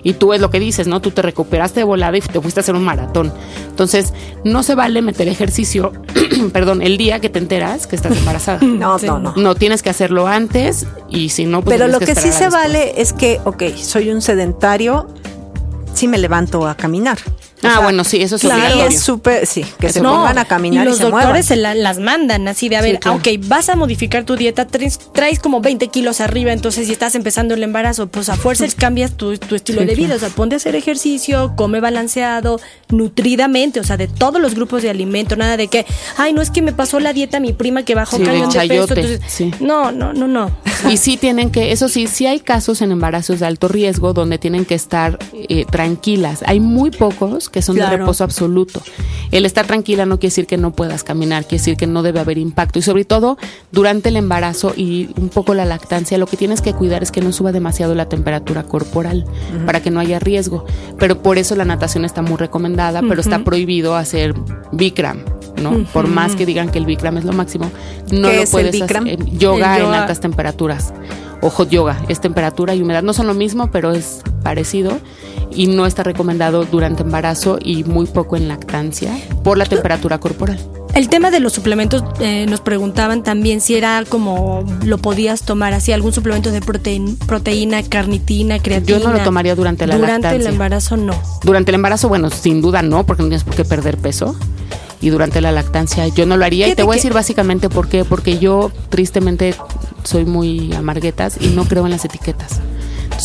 Y 0.01 0.13
tú 0.13 0.33
es 0.33 0.41
lo 0.41 0.49
que 0.49 0.59
dices, 0.59 0.87
¿no? 0.87 1.01
Tú 1.01 1.11
te 1.11 1.21
recuperaste 1.21 1.81
de 1.81 1.83
volada 1.83 2.17
y 2.17 2.21
te 2.21 2.41
fuiste 2.41 2.59
a 2.59 2.61
hacer 2.61 2.73
un 2.73 2.83
maratón. 2.83 3.31
Entonces, 3.69 4.13
no 4.43 4.63
se 4.63 4.73
vale 4.73 5.03
meter 5.03 5.27
ejercicio, 5.27 5.91
perdón, 6.53 6.81
el 6.81 6.97
día 6.97 7.19
que 7.19 7.29
te 7.29 7.39
enteras 7.39 7.87
que 7.87 7.95
estás 7.95 8.17
embarazada. 8.17 8.59
No, 8.65 8.97
Sí. 8.99 9.05
no, 9.07 9.19
no. 9.19 9.33
No, 9.35 9.55
tienes 9.55 9.81
que 9.83 9.89
hacerlo 9.89 10.27
antes 10.27 10.85
y 11.09 11.29
si 11.29 11.45
no, 11.45 11.61
pues 11.61 11.77
Pero 11.77 11.87
lo 11.91 11.99
que, 11.99 12.15
sí 12.15 12.21
se 12.21 12.27
después. 12.45 12.51
vale 12.53 13.01
es 13.01 13.13
que, 13.13 13.39
ok, 13.45 13.63
soy 13.75 14.09
un 14.09 14.21
sedentario, 14.21 15.07
sí 15.93 16.07
me 16.07 16.17
levanto 16.17 16.67
a 16.67 16.75
caminar. 16.75 17.17
O 17.61 17.67
Ah, 17.67 17.71
sea, 17.71 17.79
bueno, 17.81 18.03
sí, 18.03 18.21
eso 18.21 18.37
es 18.37 18.45
obligatorio. 18.45 18.85
es 18.87 18.99
súper, 19.01 19.45
sí, 19.45 19.65
que 19.79 19.89
se 19.91 20.01
No, 20.01 20.13
pongan 20.15 20.37
a 20.37 20.45
caminar 20.45 20.85
y, 20.85 20.89
los 20.89 20.97
se 20.97 21.03
doctores 21.03 21.45
se 21.45 21.55
la- 21.57 21.75
las 21.75 21.99
mandan 21.99 22.47
así 22.47 22.69
de, 22.69 22.77
a 22.77 22.81
ver, 22.81 22.93
Sí, 22.95 22.97
claro. 22.99 23.17
ok, 23.17 23.27
vas 23.47 23.67
a 23.69 23.75
modificar 23.75 24.23
tu 24.23 24.35
dieta, 24.37 24.65
traes, 24.65 24.97
traes 25.13 25.39
como 25.39 25.59
20 25.59 25.87
kilos 25.89 26.21
arriba, 26.21 26.53
entonces 26.53 26.87
si 26.87 26.93
estás 26.93 27.15
empezando 27.15 27.53
el 27.55 27.63
embarazo, 27.63 28.07
pues 28.07 28.29
a 28.29 28.35
fuerzas 28.37 28.75
cambias 28.75 29.17
tu, 29.17 29.37
tu 29.37 29.55
estilo 29.55 29.81
Sí, 29.81 29.87
de 29.87 29.95
vida, 29.95 30.07
claro. 30.07 30.17
o 30.17 30.19
sea, 30.21 30.29
ponte 30.29 30.55
a 30.55 30.57
hacer 30.57 30.75
ejercicio, 30.75 31.53
come 31.57 31.79
balanceado, 31.81 32.59
nutridamente, 33.09 33.79
o 33.79 33.83
sea, 33.83 33.97
de 33.97 34.07
todos 34.07 34.39
los 34.41 34.55
grupos 34.55 34.81
de 34.83 34.89
alimento, 34.89 35.35
nada 35.35 35.57
de 35.57 35.67
que, 35.67 35.85
ay, 36.17 36.33
no 36.33 36.41
es 36.41 36.51
que 36.51 36.61
me 36.61 36.71
pasó 36.73 36.99
la 36.99 37.11
dieta 37.13 37.37
a 37.37 37.39
mi 37.39 37.53
prima 37.53 37.83
que 37.83 37.95
bajó 37.95 38.17
Sí, 38.17 38.23
cañón 38.23 38.49
de, 38.51 38.59
peso, 38.67 38.93
entonces, 38.93 39.21
sí. 39.27 39.51
no, 39.59 39.91
no, 39.91 40.13
no, 40.13 40.27
no. 40.27 40.51
Y 40.89 40.97
sí 40.97 41.17
tienen 41.17 41.49
que, 41.51 41.71
eso 41.71 41.89
sí, 41.89 42.07
sí 42.07 42.25
hay 42.25 42.39
casos 42.39 42.81
en 42.81 42.91
embarazos 42.91 43.39
de 43.39 43.45
alto 43.47 43.67
riesgo 43.67 44.13
donde 44.13 44.37
tienen 44.37 44.63
que 44.65 44.75
estar 44.75 45.19
eh, 45.33 45.65
tranquilas. 45.69 46.43
Hay 46.45 46.59
muy 46.59 46.91
pocos 46.91 47.48
que 47.51 47.61
son 47.61 47.75
de 47.75 47.85
reposo 47.85 48.23
absoluto. 48.23 48.81
El 49.31 49.45
estar 49.45 49.67
tranquila 49.67 50.05
no 50.05 50.17
quiere 50.19 50.31
decir 50.31 50.47
que 50.47 50.57
no 50.57 50.71
puedas 50.71 51.03
caminar, 51.03 51.43
quiere 51.43 51.59
decir 51.59 51.77
que 51.77 51.87
no 51.87 52.01
debe 52.03 52.19
haber 52.19 52.37
impacto. 52.37 52.79
Y 52.79 52.81
sobre 52.81 53.05
todo 53.05 53.37
durante 53.71 54.09
el 54.09 54.15
embarazo 54.17 54.73
y 54.75 55.09
un 55.19 55.29
poco 55.29 55.53
la 55.53 55.65
lactancia, 55.65 56.17
lo 56.17 56.25
que 56.27 56.37
tienes 56.37 56.61
que 56.61 56.73
cuidar 56.73 57.03
es 57.03 57.11
que 57.11 57.21
no 57.21 57.31
suba 57.31 57.51
demasiado 57.51 57.93
la 57.95 58.09
temperatura 58.09 58.63
corporal 58.63 59.25
para 59.65 59.81
que 59.81 59.91
no 59.91 59.99
haya 59.99 60.19
riesgo. 60.19 60.65
Pero 60.97 61.21
por 61.21 61.37
eso 61.37 61.55
la 61.55 61.65
natación 61.65 62.05
está 62.05 62.21
muy 62.21 62.37
recomendada, 62.37 63.01
pero 63.07 63.21
está 63.21 63.43
prohibido 63.43 63.95
hacer 63.95 64.33
Bikram. 64.71 65.23
¿no? 65.61 65.83
Por 65.91 66.07
más 66.07 66.35
que 66.35 66.45
digan 66.45 66.69
que 66.69 66.77
el 66.77 66.85
Bikram 66.85 67.17
es 67.17 67.25
lo 67.25 67.33
máximo, 67.33 67.69
no 68.11 68.29
¿Qué 68.29 68.41
lo 68.45 68.49
puedes 68.49 68.81
hacer. 68.81 69.07
eh, 69.07 69.17
yoga 69.33 69.75
El 69.75 69.81
en 69.81 69.87
yoga. 69.87 70.01
altas 70.01 70.21
temperaturas 70.21 70.93
o 71.41 71.49
hot 71.49 71.69
yoga. 71.69 71.97
Es 72.07 72.21
temperatura 72.21 72.75
y 72.75 72.81
humedad. 72.81 73.03
No 73.03 73.13
son 73.13 73.27
lo 73.27 73.33
mismo, 73.33 73.69
pero 73.71 73.91
es 73.91 74.21
parecido 74.43 74.97
y 75.59 75.67
no 75.67 75.85
está 75.85 76.03
recomendado 76.03 76.63
durante 76.63 77.03
embarazo 77.03 77.59
y 77.61 77.83
muy 77.83 78.05
poco 78.05 78.37
en 78.37 78.47
lactancia 78.47 79.13
por 79.43 79.57
la 79.57 79.65
temperatura 79.65 80.17
corporal. 80.17 80.57
El 80.93 81.09
tema 81.09 81.31
de 81.31 81.41
los 81.41 81.51
suplementos, 81.51 82.01
eh, 82.21 82.45
nos 82.47 82.61
preguntaban 82.61 83.23
también 83.23 83.59
si 83.59 83.75
era 83.75 84.05
como 84.07 84.63
lo 84.85 84.97
podías 84.99 85.41
tomar 85.41 85.73
así, 85.73 85.91
algún 85.91 86.13
suplemento 86.13 86.49
de 86.51 86.61
proteína, 86.61 87.11
proteína 87.27 87.83
carnitina, 87.83 88.59
creatina. 88.59 88.99
Yo 88.99 89.05
no 89.05 89.11
lo 89.11 89.21
tomaría 89.21 89.53
durante 89.53 89.85
la 89.85 89.97
Durante 89.97 90.15
el 90.15 90.23
lactancia. 90.23 90.49
embarazo 90.49 90.95
no. 90.95 91.13
Durante 91.43 91.71
el 91.71 91.75
embarazo, 91.75 92.07
bueno, 92.07 92.29
sin 92.29 92.61
duda 92.61 92.81
no, 92.81 93.05
porque 93.05 93.23
no 93.23 93.27
tienes 93.27 93.43
por 93.43 93.55
qué 93.55 93.65
perder 93.65 93.97
peso. 93.97 94.37
Y 95.01 95.09
durante 95.09 95.41
la 95.41 95.51
lactancia 95.51 96.07
yo 96.07 96.25
no 96.25 96.37
lo 96.37 96.45
haría. 96.45 96.69
Y 96.69 96.75
te 96.75 96.83
voy 96.83 96.93
a 96.93 96.95
decir 96.95 97.11
básicamente 97.11 97.67
por 97.67 97.89
qué. 97.89 98.05
Porque 98.05 98.39
yo 98.39 98.71
tristemente 98.87 99.55
soy 100.03 100.23
muy 100.23 100.73
amarguetas 100.73 101.35
y 101.41 101.47
no 101.49 101.65
creo 101.65 101.83
en 101.83 101.91
las 101.91 102.05
etiquetas. 102.05 102.61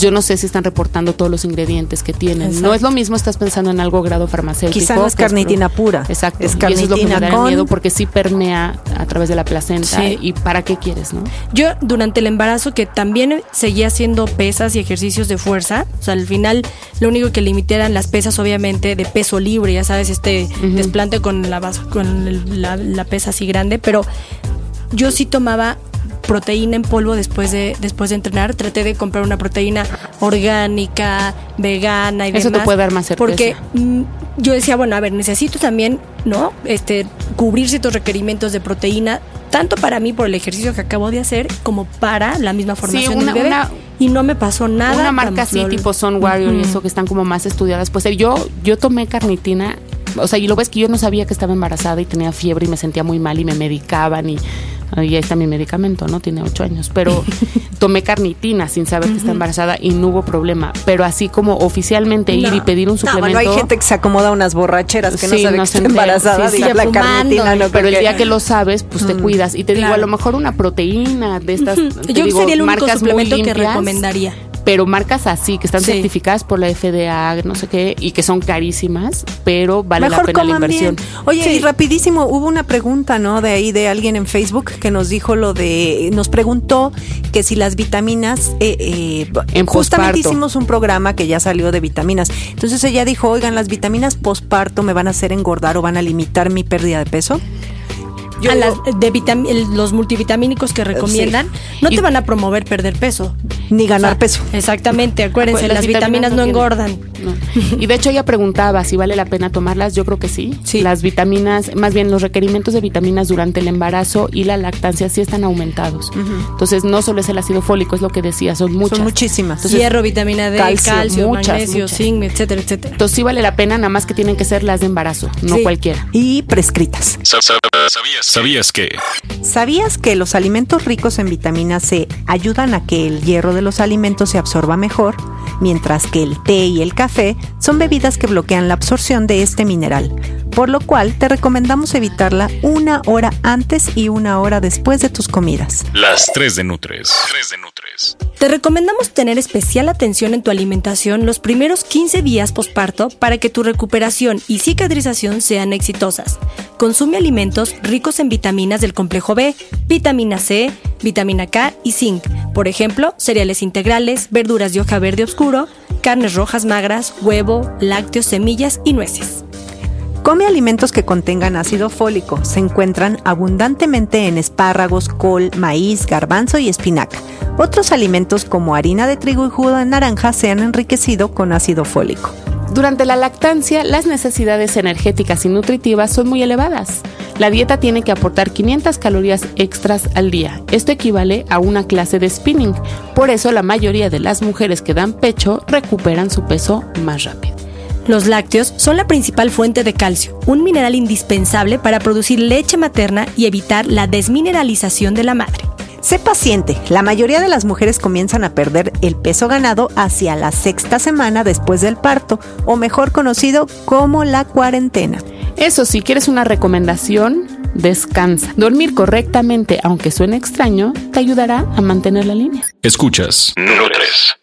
Yo 0.00 0.10
no 0.10 0.22
sé 0.22 0.36
si 0.36 0.46
están 0.46 0.64
reportando 0.64 1.12
todos 1.14 1.30
los 1.30 1.44
ingredientes 1.44 2.02
que 2.02 2.12
tienen. 2.12 2.48
Exacto. 2.48 2.66
No 2.68 2.74
es 2.74 2.82
lo 2.82 2.90
mismo, 2.90 3.16
estás 3.16 3.36
pensando 3.36 3.70
en 3.70 3.80
algo 3.80 4.02
grado 4.02 4.26
farmacéutico. 4.28 4.80
Quizá 4.80 4.96
no 4.96 5.06
es 5.06 5.14
carnitina 5.14 5.68
pura. 5.68 6.04
Exacto. 6.08 6.44
Es 6.44 6.54
y 6.54 6.72
eso 6.72 6.84
es 6.84 6.90
lo 6.90 6.96
que 6.96 7.04
me 7.04 7.10
carnitina 7.10 7.20
da 7.20 7.30
con- 7.36 7.46
miedo 7.48 7.66
porque 7.66 7.90
sí 7.90 8.06
permea 8.06 8.80
a 8.98 9.06
través 9.06 9.28
de 9.28 9.36
la 9.36 9.44
placenta. 9.44 9.86
Sí. 10.00 10.18
¿Y 10.20 10.32
para 10.32 10.62
qué 10.62 10.76
quieres, 10.76 11.12
no? 11.12 11.22
Yo 11.52 11.68
durante 11.80 12.20
el 12.20 12.26
embarazo 12.26 12.74
que 12.74 12.86
también 12.86 13.42
seguía 13.52 13.86
haciendo 13.88 14.24
pesas 14.26 14.74
y 14.76 14.80
ejercicios 14.80 15.28
de 15.28 15.38
fuerza, 15.38 15.86
o 15.98 16.02
sea, 16.02 16.14
al 16.14 16.26
final 16.26 16.62
lo 17.00 17.08
único 17.08 17.32
que 17.32 17.40
limité 17.40 17.74
eran 17.76 17.94
las 17.94 18.06
pesas 18.08 18.38
obviamente 18.38 18.96
de 18.96 19.04
peso 19.04 19.40
libre, 19.40 19.72
ya 19.72 19.84
sabes, 19.84 20.10
este 20.10 20.48
desplante 20.62 21.20
con 21.20 21.48
la 21.50 21.60
con 21.90 22.62
la 22.62 23.04
pesa 23.04 23.30
así 23.30 23.46
grande, 23.46 23.78
pero 23.78 24.02
yo 24.92 25.10
sí 25.10 25.24
tomaba 25.26 25.76
proteína 26.26 26.76
en 26.76 26.82
polvo 26.82 27.14
después 27.16 27.50
de 27.50 27.76
después 27.80 28.10
de 28.10 28.16
entrenar, 28.16 28.54
traté 28.54 28.84
de 28.84 28.94
comprar 28.94 29.24
una 29.24 29.36
proteína 29.38 29.84
orgánica, 30.20 31.34
vegana 31.58 32.28
y 32.28 32.36
Eso 32.36 32.50
te 32.50 32.60
puede 32.60 32.78
dar 32.78 32.92
más 32.92 33.06
certeza. 33.06 33.26
Porque 33.26 33.56
mm, 33.74 34.02
yo 34.38 34.52
decía, 34.52 34.76
bueno, 34.76 34.96
a 34.96 35.00
ver, 35.00 35.12
necesito 35.12 35.58
también, 35.58 35.98
¿no? 36.24 36.52
Este, 36.64 37.06
cubrir 37.36 37.68
ciertos 37.68 37.92
requerimientos 37.92 38.52
de 38.52 38.60
proteína, 38.60 39.20
tanto 39.50 39.76
para 39.76 40.00
mí 40.00 40.12
por 40.12 40.26
el 40.26 40.34
ejercicio 40.34 40.74
que 40.74 40.80
acabo 40.82 41.10
de 41.10 41.20
hacer, 41.20 41.48
como 41.62 41.84
para 41.84 42.38
la 42.38 42.52
misma 42.52 42.74
formación 42.76 43.14
una- 43.18 43.24
del 43.26 43.34
bebé. 43.34 43.46
una- 43.48 43.70
y 43.98 44.08
no 44.08 44.24
me 44.24 44.34
pasó 44.34 44.66
nada. 44.66 45.00
Una 45.00 45.12
marca 45.12 45.42
así 45.42 45.64
tipo 45.66 45.92
Sun 45.92 46.20
Warrior 46.22 46.52
y 46.54 46.62
eso 46.62 46.82
que 46.82 46.88
están 46.88 47.06
como 47.06 47.24
más 47.24 47.46
estudiadas. 47.46 47.90
Pues 47.90 48.04
eh, 48.06 48.16
yo, 48.16 48.34
yo 48.64 48.76
tomé 48.76 49.06
carnitina. 49.06 49.76
O 50.16 50.26
sea, 50.28 50.38
y 50.38 50.46
lo 50.48 50.54
ves 50.56 50.68
que 50.68 50.80
yo 50.80 50.88
no 50.88 50.96
sabía 50.98 51.26
que 51.26 51.32
estaba 51.32 51.52
embarazada 51.52 52.00
y 52.00 52.04
tenía 52.04 52.30
fiebre 52.32 52.66
y 52.66 52.68
me 52.68 52.76
sentía 52.76 53.02
muy 53.04 53.18
mal 53.20 53.38
y 53.38 53.44
me 53.44 53.54
medicaban 53.54 54.28
y 54.30 54.36
ahí 54.92 55.16
está 55.16 55.36
mi 55.36 55.46
medicamento, 55.46 56.06
¿no? 56.06 56.20
Tiene 56.20 56.42
ocho 56.42 56.64
años. 56.64 56.90
Pero 56.92 57.24
tomé 57.78 58.02
carnitina 58.02 58.68
sin 58.68 58.86
saber 58.86 59.10
que 59.10 59.18
está 59.18 59.30
embarazada 59.32 59.76
y 59.80 59.90
no 59.90 60.08
hubo 60.08 60.22
problema. 60.24 60.72
Pero 60.84 61.04
así 61.04 61.28
como 61.28 61.56
oficialmente 61.58 62.34
ir 62.34 62.48
No. 62.50 62.56
y 62.56 62.60
pedir 62.60 62.88
un 62.88 62.94
No, 62.94 62.98
suplemento. 63.00 63.38
bueno, 63.38 63.38
hay 63.50 63.56
gente 63.56 63.76
que 63.76 63.82
se 63.82 63.94
acomoda 63.94 64.30
unas 64.30 64.54
borracheras 64.54 65.16
que 65.20 65.26
no 65.28 65.36
Sí, 65.36 65.42
sabe 65.42 65.56
no 65.56 65.62
que 65.64 65.66
está 65.66 65.78
embarazada, 65.86 66.48
Sí, 66.50 66.56
sí, 66.58 66.62
la 66.74 66.86
carnitina, 66.90 67.56
no 67.56 67.68
pero 67.70 67.88
el 67.88 67.98
día 67.98 68.16
que 68.16 68.24
lo 68.24 68.40
sabes, 68.40 68.82
pues 68.84 69.06
te 69.06 69.14
cuidas. 69.14 69.54
Y 69.54 69.64
te 69.64 69.72
digo, 69.74 69.86
claro. 69.88 69.94
a 69.94 69.98
lo 69.98 70.06
mejor 70.06 70.34
una 70.34 70.52
proteína 70.52 71.40
de 71.40 71.54
estas. 71.54 71.76
Yo 71.76 72.24
digo, 72.24 72.38
sería 72.40 72.54
el 72.54 72.62
único 72.62 72.88
suplemento 72.88 73.36
que 73.36 73.42
limpias, 73.44 73.56
recomendaría. 73.56 74.34
Pero 74.64 74.86
marcas 74.86 75.26
así, 75.26 75.58
que 75.58 75.66
están 75.66 75.82
Sí. 75.82 75.92
certificadas 75.92 76.42
por 76.44 76.58
la 76.58 76.68
FDA, 76.68 77.42
no 77.44 77.54
sé 77.54 77.66
qué, 77.66 77.94
y 78.00 78.12
que 78.12 78.22
son 78.22 78.40
carísimas, 78.40 79.24
pero 79.44 79.84
vale 79.84 80.08
Mejor 80.08 80.26
la 80.26 80.32
pena 80.32 80.44
la 80.44 80.50
inversión. 80.54 80.96
bien. 80.96 81.08
Oye, 81.26 81.52
y 81.54 81.58
rapidísimo, 81.58 82.24
hubo 82.24 82.46
una 82.46 82.62
pregunta, 82.62 83.18
¿no? 83.18 83.40
De 83.42 83.50
ahí 83.50 83.72
de 83.72 83.88
alguien 83.88 84.16
en 84.16 84.26
Facebook 84.26 84.72
que 84.80 84.90
nos 84.90 85.08
dijo 85.10 85.36
lo 85.36 85.52
de, 85.52 86.10
nos 86.14 86.28
preguntó 86.28 86.92
que 87.32 87.42
si 87.42 87.56
las 87.56 87.76
vitaminas, 87.76 88.52
eh, 88.60 88.76
eh, 88.80 89.32
En 89.52 89.66
justamente 89.66 90.20
hicimos 90.20 90.56
un 90.56 90.66
programa 90.66 91.14
que 91.14 91.26
ya 91.26 91.40
salió 91.40 91.70
de 91.70 91.80
vitaminas. 91.80 92.30
Entonces 92.50 92.82
ella 92.84 93.04
dijo, 93.04 93.28
oigan, 93.28 93.54
las 93.54 93.68
vitaminas 93.68 94.14
posparto 94.16 94.82
me 94.82 94.92
van 94.92 95.08
a 95.08 95.10
hacer 95.10 95.32
engordar 95.32 95.76
o 95.76 95.82
van 95.82 95.96
a 95.96 96.02
limitar 96.02 96.50
mi 96.50 96.64
pérdida 96.64 96.98
de 97.00 97.06
peso. 97.10 97.40
A 98.50 98.54
las, 98.54 98.74
de 98.98 99.66
los 99.72 99.92
multivitamínicos 99.92 100.72
que 100.72 100.84
recomiendan, 100.84 101.48
no 101.80 101.90
te 101.90 102.00
van 102.00 102.16
a 102.16 102.24
promover 102.24 102.64
perder 102.64 102.96
peso. 102.96 103.34
Ni 103.70 103.86
ganar 103.86 104.18
peso. 104.18 104.42
Exactamente, 104.52 105.24
acuérdense, 105.24 105.68
las, 105.68 105.86
vitaminas, 105.86 106.32
no, 106.32 106.42
engordan. 106.42 106.98
Y 107.78 107.86
de 107.86 107.94
hecho 107.94 108.10
ella 108.10 108.24
preguntaba 108.24 108.84
si 108.84 108.96
vale 108.96 109.16
la 109.16 109.24
pena 109.24 109.50
tomarlas, 109.50 109.94
yo 109.94 110.04
creo 110.04 110.18
que 110.18 110.28
sí. 110.28 110.58
sí. 110.64 110.82
Las 110.82 111.02
vitaminas, 111.02 111.74
más 111.74 111.94
bien 111.94 112.10
los 112.10 112.20
requerimientos 112.20 112.74
de 112.74 112.80
vitaminas 112.80 113.28
durante 113.28 113.60
el 113.60 113.68
embarazo 113.68 114.28
y 114.30 114.44
la 114.44 114.56
lactancia 114.56 115.08
sí 115.08 115.20
están 115.20 115.44
aumentados. 115.44 116.10
Entonces 116.50 116.84
no 116.84 117.00
solo 117.02 117.20
es 117.20 117.28
el 117.28 117.38
ácido 117.38 117.62
fólico, 117.62 117.96
es 117.96 118.02
lo 118.02 118.10
que 118.10 118.20
decía, 118.20 118.54
son 118.54 118.72
muchas. 118.74 118.98
Son 118.98 119.04
muchísimas. 119.04 119.62
Hierro, 119.70 120.02
vitamina 120.02 120.50
D, 120.50 120.58
calcio, 120.84 121.30
magnesio, 121.30 121.88
zinc, 121.88 122.24
etcétera, 122.24 122.60
etcétera. 122.60 122.92
Entonces 122.92 123.16
sí 123.16 123.22
vale 123.22 123.42
la 123.42 123.56
pena, 123.56 123.78
nada 123.78 123.88
más 123.88 124.06
que 124.06 124.14
tienen 124.14 124.36
que 124.36 124.44
ser 124.44 124.62
las 124.62 124.80
de 124.80 124.86
embarazo, 124.86 125.30
no 125.42 125.58
cualquiera. 125.58 126.06
Y 126.12 126.42
prescritas. 126.42 127.18
¿Sabías, 127.88 128.26
¿Sabías 128.26 128.72
que? 128.72 128.96
¿Sabías 129.42 129.98
que 129.98 130.16
los 130.16 130.34
alimentos 130.34 130.84
ricos 130.84 131.18
en 131.18 131.28
vitamina 131.28 131.80
C 131.80 132.08
ayudan 132.26 132.74
a 132.74 132.86
que 132.86 133.06
el 133.06 133.22
hierro 133.22 133.52
de 133.52 133.62
los 133.62 133.80
alimentos 133.80 134.30
se 134.30 134.38
absorba 134.38 134.76
mejor, 134.76 135.16
mientras 135.60 136.06
que 136.06 136.22
el 136.22 136.42
té 136.42 136.66
y 136.66 136.82
el 136.82 136.94
café 136.94 137.36
son 137.60 137.78
bebidas 137.78 138.18
que 138.18 138.26
bloquean 138.26 138.68
la 138.68 138.74
absorción 138.74 139.26
de 139.26 139.42
este 139.42 139.64
mineral? 139.64 140.14
por 140.54 140.68
lo 140.68 140.80
cual 140.80 141.18
te 141.18 141.28
recomendamos 141.28 141.94
evitarla 141.94 142.48
una 142.62 143.02
hora 143.06 143.32
antes 143.42 143.96
y 143.96 144.08
una 144.08 144.40
hora 144.40 144.60
después 144.60 145.00
de 145.00 145.10
tus 145.10 145.28
comidas. 145.28 145.84
Las 145.92 146.26
3 146.32 146.56
de 146.56 146.64
Nutres. 146.64 147.12
3 147.30 147.50
de 147.50 147.58
Nutres. 147.58 147.73
Te 148.38 148.48
recomendamos 148.48 149.10
tener 149.10 149.38
especial 149.38 149.88
atención 149.88 150.34
en 150.34 150.42
tu 150.42 150.50
alimentación 150.50 151.26
los 151.26 151.38
primeros 151.38 151.84
15 151.84 152.22
días 152.22 152.52
posparto 152.52 153.08
para 153.08 153.38
que 153.38 153.50
tu 153.50 153.62
recuperación 153.62 154.40
y 154.48 154.58
cicatrización 154.58 155.40
sean 155.40 155.72
exitosas. 155.72 156.38
Consume 156.76 157.16
alimentos 157.16 157.74
ricos 157.82 158.20
en 158.20 158.28
vitaminas 158.28 158.80
del 158.80 158.94
complejo 158.94 159.34
B, 159.34 159.54
vitamina 159.86 160.38
C, 160.38 160.72
vitamina 161.02 161.46
K 161.46 161.72
y 161.84 161.92
zinc. 161.92 162.22
Por 162.52 162.68
ejemplo, 162.68 163.14
cereales 163.16 163.62
integrales, 163.62 164.28
verduras 164.30 164.72
de 164.72 164.80
hoja 164.80 164.98
verde 164.98 165.24
oscuro, 165.24 165.68
carnes 166.02 166.34
rojas 166.34 166.64
magras, 166.64 167.14
huevo, 167.22 167.70
lácteos, 167.80 168.26
semillas 168.26 168.80
y 168.84 168.92
nueces. 168.92 169.44
Come 170.24 170.46
alimentos 170.46 170.90
que 170.90 171.04
contengan 171.04 171.54
ácido 171.54 171.90
fólico. 171.90 172.42
Se 172.46 172.58
encuentran 172.58 173.18
abundantemente 173.24 174.26
en 174.26 174.38
espárragos, 174.38 175.10
col, 175.10 175.50
maíz, 175.56 176.06
garbanzo 176.06 176.56
y 176.58 176.70
espinaca. 176.70 177.18
Otros 177.56 177.92
alimentos 177.92 178.44
como 178.44 178.74
harina 178.74 179.06
de 179.06 179.16
trigo 179.16 179.46
y 179.46 179.50
jugo 179.50 179.70
de 179.70 179.84
naranja 179.84 180.32
se 180.32 180.50
han 180.50 180.58
enriquecido 180.58 181.32
con 181.32 181.52
ácido 181.52 181.84
fólico. 181.84 182.32
Durante 182.74 183.04
la 183.04 183.14
lactancia, 183.14 183.84
las 183.84 184.06
necesidades 184.06 184.76
energéticas 184.76 185.44
y 185.44 185.48
nutritivas 185.48 186.12
son 186.12 186.28
muy 186.28 186.42
elevadas. 186.42 187.02
La 187.38 187.50
dieta 187.50 187.78
tiene 187.78 188.02
que 188.02 188.10
aportar 188.10 188.50
500 188.50 188.98
calorías 188.98 189.46
extras 189.54 190.08
al 190.16 190.32
día. 190.32 190.62
Esto 190.72 190.90
equivale 190.90 191.44
a 191.48 191.60
una 191.60 191.86
clase 191.86 192.18
de 192.18 192.28
spinning. 192.28 192.74
Por 193.14 193.30
eso 193.30 193.52
la 193.52 193.62
mayoría 193.62 194.10
de 194.10 194.18
las 194.18 194.42
mujeres 194.42 194.82
que 194.82 194.94
dan 194.94 195.12
pecho 195.12 195.62
recuperan 195.68 196.30
su 196.30 196.44
peso 196.46 196.82
más 197.02 197.22
rápido. 197.22 197.54
Los 198.08 198.26
lácteos 198.26 198.74
son 198.76 198.96
la 198.96 199.06
principal 199.06 199.50
fuente 199.50 199.84
de 199.84 199.94
calcio, 199.94 200.38
un 200.46 200.64
mineral 200.64 200.96
indispensable 200.96 201.78
para 201.78 202.00
producir 202.00 202.40
leche 202.40 202.76
materna 202.76 203.26
y 203.36 203.46
evitar 203.46 203.86
la 203.86 204.08
desmineralización 204.08 205.14
de 205.14 205.24
la 205.24 205.34
madre. 205.34 205.73
Sé 206.04 206.18
paciente, 206.18 206.76
la 206.90 207.00
mayoría 207.00 207.40
de 207.40 207.48
las 207.48 207.64
mujeres 207.64 207.98
comienzan 207.98 208.44
a 208.44 208.54
perder 208.54 208.92
el 209.00 209.16
peso 209.16 209.48
ganado 209.48 209.88
hacia 209.96 210.36
la 210.36 210.52
sexta 210.52 210.98
semana 210.98 211.44
después 211.44 211.80
del 211.80 211.96
parto, 211.96 212.38
o 212.66 212.76
mejor 212.76 213.10
conocido 213.10 213.66
como 213.86 214.22
la 214.22 214.44
cuarentena. 214.44 215.16
Eso 215.56 215.86
si 215.86 216.02
quieres 216.02 216.28
una 216.28 216.44
recomendación, 216.44 217.48
descansa. 217.72 218.52
Dormir 218.58 218.94
correctamente, 218.94 219.80
aunque 219.82 220.10
suene 220.10 220.36
extraño, 220.36 220.92
te 221.10 221.20
ayudará 221.20 221.60
a 221.74 221.80
mantener 221.80 222.26
la 222.26 222.34
línea. 222.34 222.66
Escuchas. 222.82 223.54
Nutres 223.56 224.36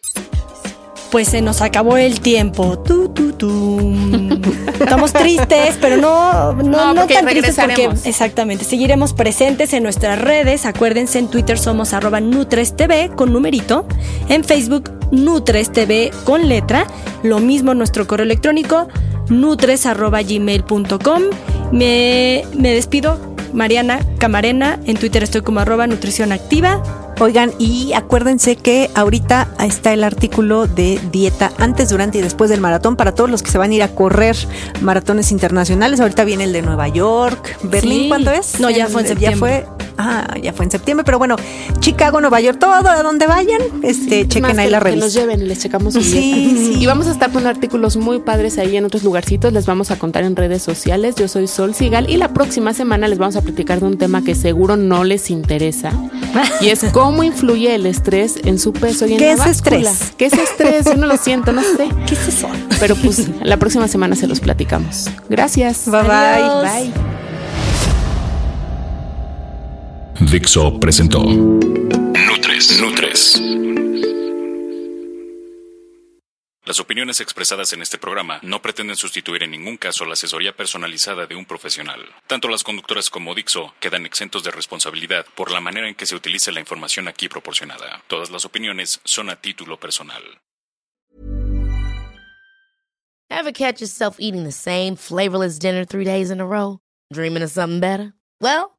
pues 1.12 1.28
se 1.28 1.42
nos 1.42 1.60
acabó 1.60 1.98
el 1.98 2.20
tiempo. 2.20 2.78
Tu, 2.78 3.10
tu, 3.10 3.32
tu. 3.34 3.92
Estamos 4.80 5.12
tristes, 5.12 5.78
pero 5.80 5.96
no, 5.96 6.52
no, 6.52 6.94
no, 6.94 7.06
tan 7.06 7.26
tristes 7.26 7.56
porque 7.56 7.88
exactamente. 8.04 8.64
Seguiremos 8.64 9.12
presentes 9.12 9.72
en 9.72 9.82
nuestras 9.82 10.20
redes. 10.20 10.66
Acuérdense, 10.66 11.18
en 11.18 11.28
Twitter 11.28 11.58
somos 11.58 11.92
arroba 11.92 12.20
NutresTV 12.20 13.14
con 13.14 13.32
numerito. 13.32 13.86
En 14.28 14.44
Facebook, 14.44 14.90
NutresTV 15.10 16.10
con 16.24 16.48
letra. 16.48 16.86
Lo 17.22 17.38
mismo 17.38 17.74
nuestro 17.74 18.06
correo 18.06 18.24
electrónico, 18.24 18.88
nutres 19.28 19.84
gmail.com. 19.84 21.22
Me, 21.72 22.44
me 22.54 22.74
despido. 22.74 23.32
Mariana 23.52 24.00
Camarena. 24.18 24.78
En 24.86 24.96
Twitter 24.96 25.22
estoy 25.22 25.42
como 25.42 25.60
arroba 25.60 25.86
nutrición 25.86 26.32
activa. 26.32 26.82
Oigan, 27.22 27.52
y 27.60 27.92
acuérdense 27.92 28.56
que 28.56 28.90
ahorita 28.96 29.46
está 29.60 29.92
el 29.92 30.02
artículo 30.02 30.66
de 30.66 31.00
dieta 31.12 31.52
antes, 31.56 31.88
durante 31.88 32.18
y 32.18 32.20
después 32.20 32.50
del 32.50 32.60
maratón 32.60 32.96
para 32.96 33.14
todos 33.14 33.30
los 33.30 33.44
que 33.44 33.50
se 33.52 33.58
van 33.58 33.70
a 33.70 33.74
ir 33.74 33.82
a 33.84 33.94
correr 33.94 34.36
maratones 34.80 35.30
internacionales. 35.30 36.00
Ahorita 36.00 36.24
viene 36.24 36.42
el 36.42 36.52
de 36.52 36.62
Nueva 36.62 36.88
York, 36.88 37.58
Berlín, 37.62 38.08
¿cuándo 38.08 38.32
es? 38.32 38.58
No, 38.58 38.70
ya 38.70 38.88
fue 38.88 39.02
en 39.02 39.06
septiembre. 39.06 39.60
Ya 39.60 39.66
fue, 39.66 39.81
ah, 39.98 40.36
ya 40.42 40.52
fue 40.52 40.64
en 40.64 40.70
septiembre, 40.70 41.04
pero 41.04 41.18
bueno, 41.18 41.36
Chicago, 41.80 42.20
Nueva 42.20 42.40
York, 42.40 42.58
todo 42.58 42.72
a 42.72 43.02
donde 43.02 43.26
vayan, 43.26 43.60
este, 43.82 44.26
chequen 44.28 44.58
ahí 44.58 44.70
la 44.70 44.80
revista. 44.80 45.06
Que 45.06 45.06
nos 45.06 45.14
lleven 45.14 45.48
les 45.48 45.58
checamos 45.60 45.94
sí, 45.94 46.02
sí. 46.02 46.76
Y 46.78 46.86
vamos 46.86 47.06
a 47.06 47.12
estar 47.12 47.30
con 47.32 47.46
artículos 47.46 47.96
muy 47.96 48.20
padres 48.20 48.58
ahí 48.58 48.76
en 48.76 48.84
otros 48.84 49.02
lugarcitos, 49.02 49.52
les 49.52 49.66
vamos 49.66 49.90
a 49.90 49.98
contar 49.98 50.24
en 50.24 50.36
redes 50.36 50.62
sociales. 50.62 51.14
Yo 51.16 51.28
soy 51.28 51.46
Sol 51.46 51.74
Sigal 51.74 52.10
y 52.10 52.16
la 52.16 52.32
próxima 52.32 52.74
semana 52.74 53.08
les 53.08 53.18
vamos 53.18 53.36
a 53.36 53.42
platicar 53.42 53.80
de 53.80 53.86
un 53.86 53.98
tema 53.98 54.22
que 54.22 54.34
seguro 54.34 54.76
no 54.76 55.04
les 55.04 55.30
interesa 55.30 55.92
y 56.60 56.68
es 56.68 56.84
cómo 56.92 57.22
influye 57.22 57.74
el 57.74 57.86
estrés 57.86 58.36
en 58.44 58.58
su 58.58 58.72
peso 58.72 59.06
y 59.06 59.12
en 59.12 59.18
¿Qué 59.18 59.32
es 59.32 59.46
estrés? 59.46 60.12
¿Qué 60.16 60.26
es 60.26 60.32
estrés? 60.32 60.86
Yo 60.86 60.96
no 60.96 61.06
lo 61.06 61.16
siento, 61.16 61.52
no 61.52 61.62
sé. 61.62 61.88
¿Qué 62.06 62.14
es 62.14 62.28
eso? 62.28 62.48
Pero 62.80 62.96
pues 62.96 63.28
la 63.42 63.56
próxima 63.56 63.88
semana 63.88 64.16
se 64.16 64.26
los 64.26 64.40
platicamos. 64.40 65.08
Gracias. 65.28 65.86
Bye 65.86 66.02
bye. 66.02 66.90
Bye. 66.90 67.21
Dixo 70.30 70.78
presentó 70.78 71.22
Nutres. 71.22 72.80
Nutres. 72.80 73.42
Las 76.64 76.80
opiniones 76.80 77.20
expresadas 77.20 77.72
en 77.72 77.82
este 77.82 77.98
programa 77.98 78.38
no 78.42 78.62
pretenden 78.62 78.96
sustituir 78.96 79.42
en 79.42 79.50
ningún 79.50 79.76
caso 79.76 80.04
la 80.04 80.12
asesoría 80.14 80.56
personalizada 80.56 81.26
de 81.26 81.34
un 81.34 81.44
profesional. 81.44 82.00
Tanto 82.26 82.48
las 82.48 82.62
conductoras 82.62 83.10
como 83.10 83.34
Dixo 83.34 83.74
quedan 83.80 84.06
exentos 84.06 84.44
de 84.44 84.50
responsabilidad 84.50 85.26
por 85.34 85.50
la 85.50 85.60
manera 85.60 85.88
en 85.88 85.94
que 85.94 86.06
se 86.06 86.14
utilice 86.14 86.52
la 86.52 86.60
información 86.60 87.08
aquí 87.08 87.28
proporcionada. 87.28 88.02
Todas 88.06 88.30
las 88.30 88.44
opiniones 88.44 89.00
son 89.04 89.28
a 89.28 89.36
título 89.36 89.78
personal. 89.78 90.22
Ever 93.30 93.52
catch 93.52 93.80
yourself 93.80 94.16
eating 94.18 94.44
the 94.44 94.52
same 94.52 94.96
flavorless 94.96 95.58
dinner 95.58 95.84
three 95.84 96.04
days 96.04 96.30
in 96.30 96.40
a 96.40 96.46
row? 96.46 96.78
Dreaming 97.12 97.42
of 97.42 97.50
something 97.50 97.80
better? 97.80 98.12
Well, 98.40 98.78